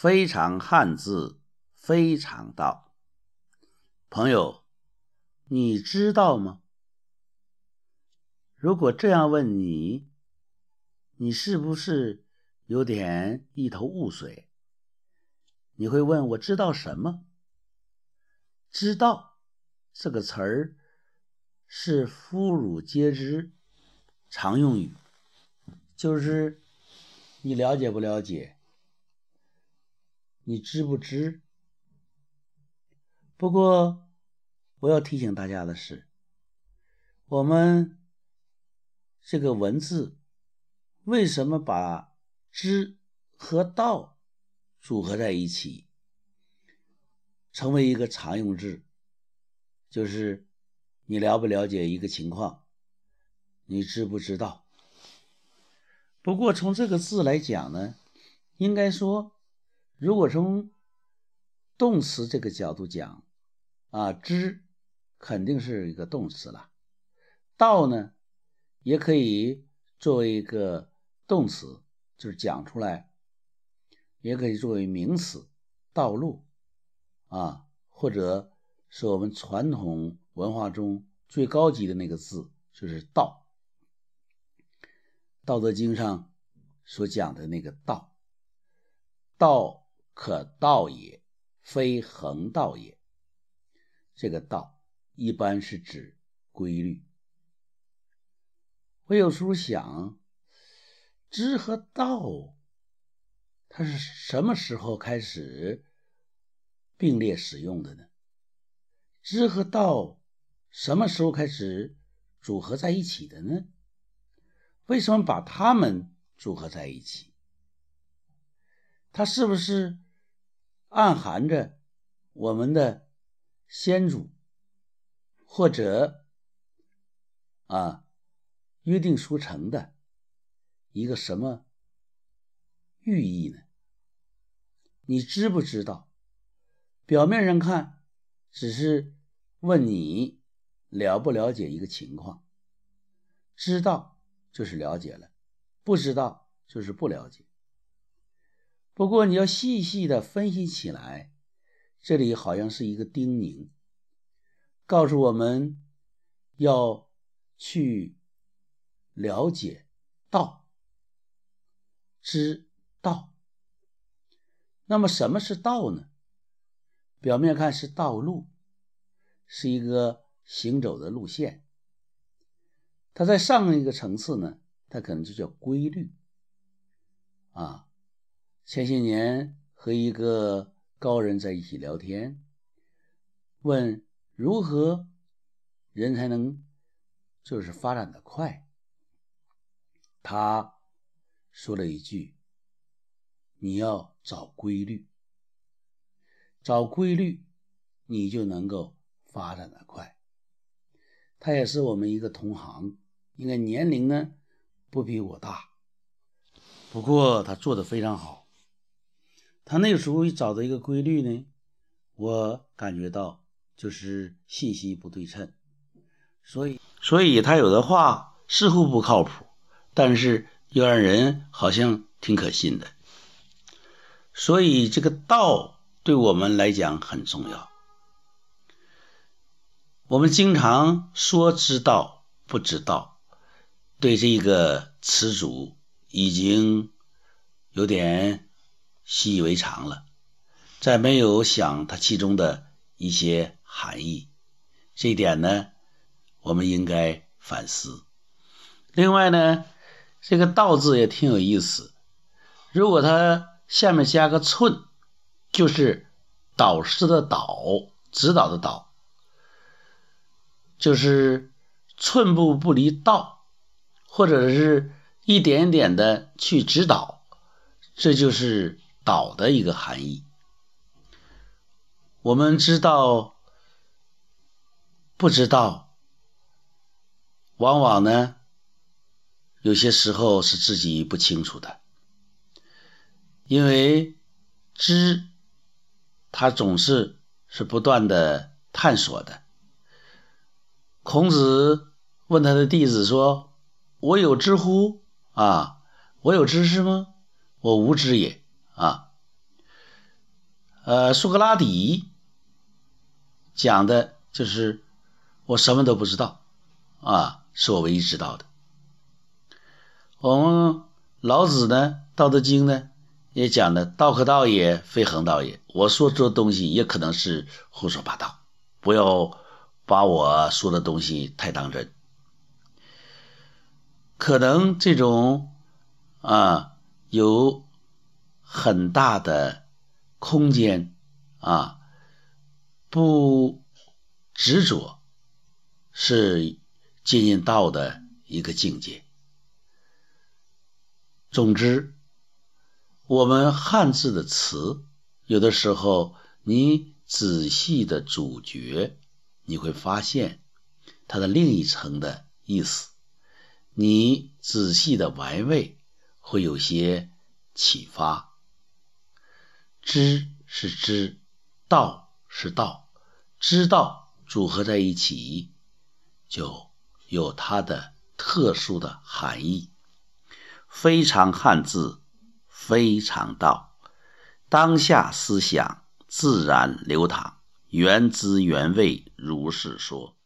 [0.00, 1.40] 非常汉字，
[1.74, 2.94] 非常道。
[4.08, 4.62] 朋友，
[5.46, 6.62] 你知道吗？
[8.54, 10.08] 如果这样问你，
[11.16, 12.24] 你是不是
[12.66, 14.48] 有点一头雾水？
[15.74, 17.24] 你会问我知道什么？
[18.70, 19.40] 知道
[19.92, 20.76] 这个词儿
[21.66, 23.50] 是妇孺皆知
[24.30, 24.94] 常用语，
[25.96, 26.62] 就是
[27.42, 28.54] 你了解不了解？
[30.48, 31.42] 你知不知？
[33.36, 34.08] 不过
[34.80, 36.08] 我要提醒大家的是，
[37.26, 37.94] 我们。
[39.20, 40.16] 这个文字
[41.04, 42.14] 为什么把
[42.50, 42.96] 知
[43.36, 44.18] 和道
[44.80, 45.86] 组合在一起，
[47.52, 48.80] 成为一个常用字？
[49.90, 50.48] 就是
[51.04, 52.64] 你了不了解一个情况，
[53.66, 54.64] 你知不知道？
[56.22, 57.96] 不过从这个字来讲呢，
[58.56, 59.37] 应该说，
[59.98, 60.70] 如果从
[61.76, 63.24] 动词这个角度讲，
[63.90, 64.64] 啊，知
[65.18, 66.70] 肯定是一个动词了，
[67.56, 68.12] 道呢？
[68.82, 69.66] 也可以
[69.98, 70.92] 作为一个
[71.26, 71.82] 动词，
[72.16, 73.10] 就是讲出来；
[74.20, 75.48] 也可以作为名词，
[75.92, 76.44] 道路
[77.26, 78.52] 啊，或者
[78.88, 83.48] 是我们传统文化中最高级的那个字，就是道。
[85.44, 86.32] 《道德经》上
[86.84, 88.14] 所讲的那个道，
[89.36, 89.87] 道
[90.20, 91.22] 可道也，
[91.62, 92.98] 非恒道也。
[94.16, 94.82] 这个道
[95.14, 96.18] 一般是指
[96.50, 97.06] 规律。
[99.04, 100.18] 我有时候想，
[101.30, 102.56] 知和道，
[103.68, 105.84] 它是什么时候开始
[106.96, 108.08] 并列使用的呢？
[109.22, 110.20] 知和道
[110.68, 111.96] 什么时候开始
[112.42, 113.68] 组合在一起的呢？
[114.86, 117.32] 为什么把它们组合在一起？
[119.12, 119.98] 它是不是
[120.88, 121.78] 暗含着
[122.32, 123.08] 我们的
[123.66, 124.30] 先祖，
[125.44, 126.26] 或者
[127.66, 128.04] 啊？
[128.82, 129.94] 约定俗成的
[130.92, 131.66] 一个什么
[133.00, 133.64] 寓意呢？
[135.02, 136.10] 你知不知道？
[137.04, 138.02] 表面上看，
[138.50, 139.14] 只是
[139.60, 140.40] 问你
[140.88, 142.46] 了不了解一个情况。
[143.54, 144.18] 知道
[144.50, 145.30] 就是了解了，
[145.82, 147.47] 不知道就是不了解。
[148.98, 151.30] 不过你要细细的分析起来，
[152.00, 153.68] 这里好像是一个叮咛，
[154.86, 155.80] 告诉我们
[156.56, 157.08] 要
[157.56, 158.16] 去。
[159.14, 159.86] 了解
[160.30, 160.64] 道，
[162.22, 162.68] 知
[163.00, 163.32] 道。
[164.86, 166.08] 那么什么是道呢？
[167.18, 168.48] 表面看是道路，
[169.44, 171.64] 是一个行走的路线。
[173.12, 176.14] 它在上一个层次呢，它可能就叫规律。
[177.50, 177.87] 啊，
[178.68, 182.44] 前些年和一个高人在一起聊天，
[183.60, 185.08] 问如何
[185.94, 186.62] 人才能
[187.42, 188.68] 就是发展的快。
[190.22, 190.74] 他
[191.50, 192.36] 说了一句
[193.56, 195.08] ：“你要找规律，
[196.62, 197.46] 找规律，
[198.04, 200.18] 你就能够发展的快。”
[201.40, 202.98] 他也是我们一个同行，
[203.36, 204.34] 应该年龄呢
[204.90, 205.70] 不比我大，
[206.92, 208.46] 不过他做的非常好。
[209.68, 211.44] 他那个时候找到一个规律呢，
[212.14, 213.44] 我感觉到
[213.76, 215.52] 就是信息不对称，
[216.42, 219.44] 所以，所以他有的话似乎不靠谱。
[219.92, 222.86] 但是又让人好像挺可信的，
[224.32, 227.68] 所以这个道对我们来讲很重要。
[230.06, 233.20] 我们经常说知道不知道，
[233.98, 235.76] 对这个词组
[236.10, 236.90] 已经
[237.72, 238.47] 有点
[239.08, 240.04] 习以为常了，
[240.78, 242.66] 再没有想它其中的
[242.98, 244.28] 一些含义。
[244.94, 245.68] 这一点呢，
[246.42, 248.04] 我们应该反思。
[248.92, 249.64] 另外呢。
[250.20, 251.92] 这个“道”字也挺有意思，
[252.72, 254.82] 如果它下面加个“寸”，
[255.52, 256.08] 就是
[256.56, 257.56] 导师的“导”，
[258.10, 258.90] 指导的“导”，
[260.76, 261.52] 就是
[261.96, 263.44] 寸步不离道，
[264.08, 264.92] 或者是
[265.24, 267.22] 一点点的去指导，
[267.94, 270.22] 这就是“导”的一个含义。
[272.20, 273.36] 我们知道，
[275.16, 275.96] 不知道，
[277.56, 278.34] 往往呢。
[279.62, 281.80] 有些时候是自己不清楚的，
[283.44, 284.18] 因为
[284.74, 285.24] 知，
[286.30, 289.42] 他总是是不断的探索的。
[291.02, 291.92] 孔子
[292.26, 293.54] 问他的弟子说
[294.00, 295.02] ：“我有知乎？
[295.32, 295.78] 啊，
[296.20, 297.06] 我有知识吗？
[297.60, 298.44] 我无知也。”
[298.78, 299.08] 啊，
[300.84, 302.08] 呃，苏格拉底
[303.54, 304.84] 讲的就是
[305.46, 306.40] 我什么都不知道
[307.00, 308.44] 啊，是我唯一知道的。
[310.18, 310.82] 我们
[311.20, 312.88] 老子呢，《道德经》呢
[313.32, 315.60] 也讲的“道可道也，非恒道也”。
[315.74, 318.38] 我说这东西也可能是胡说八道，
[318.80, 319.36] 不要
[319.86, 321.92] 把我说的东西太当真。
[324.16, 325.52] 可能这种
[326.20, 326.72] 啊
[327.10, 327.67] 有
[328.50, 329.68] 很大的
[330.18, 330.96] 空间
[331.36, 331.80] 啊，
[332.88, 333.62] 不
[334.32, 335.02] 执着
[335.92, 336.58] 是
[337.04, 339.04] 接近道的一个境界。
[341.30, 341.94] 总之，
[343.06, 344.82] 我们汉字的词，
[345.26, 348.98] 有的时候你仔细的咀嚼，
[349.42, 350.42] 你会发现
[351.06, 352.88] 它的另一层的意思。
[353.74, 355.78] 你仔细的玩味，
[356.18, 357.10] 会有些
[357.54, 358.27] 启发。
[359.80, 361.20] 知是知，
[361.66, 362.90] 道是道，
[363.38, 365.52] 知道组合在一起，
[366.28, 366.70] 就
[367.08, 369.70] 有它的特殊的含义。
[370.68, 372.02] 非常汉字，
[372.46, 373.78] 非常道，
[374.50, 377.38] 当下思想自然流淌，
[377.68, 380.17] 原汁原味如是说。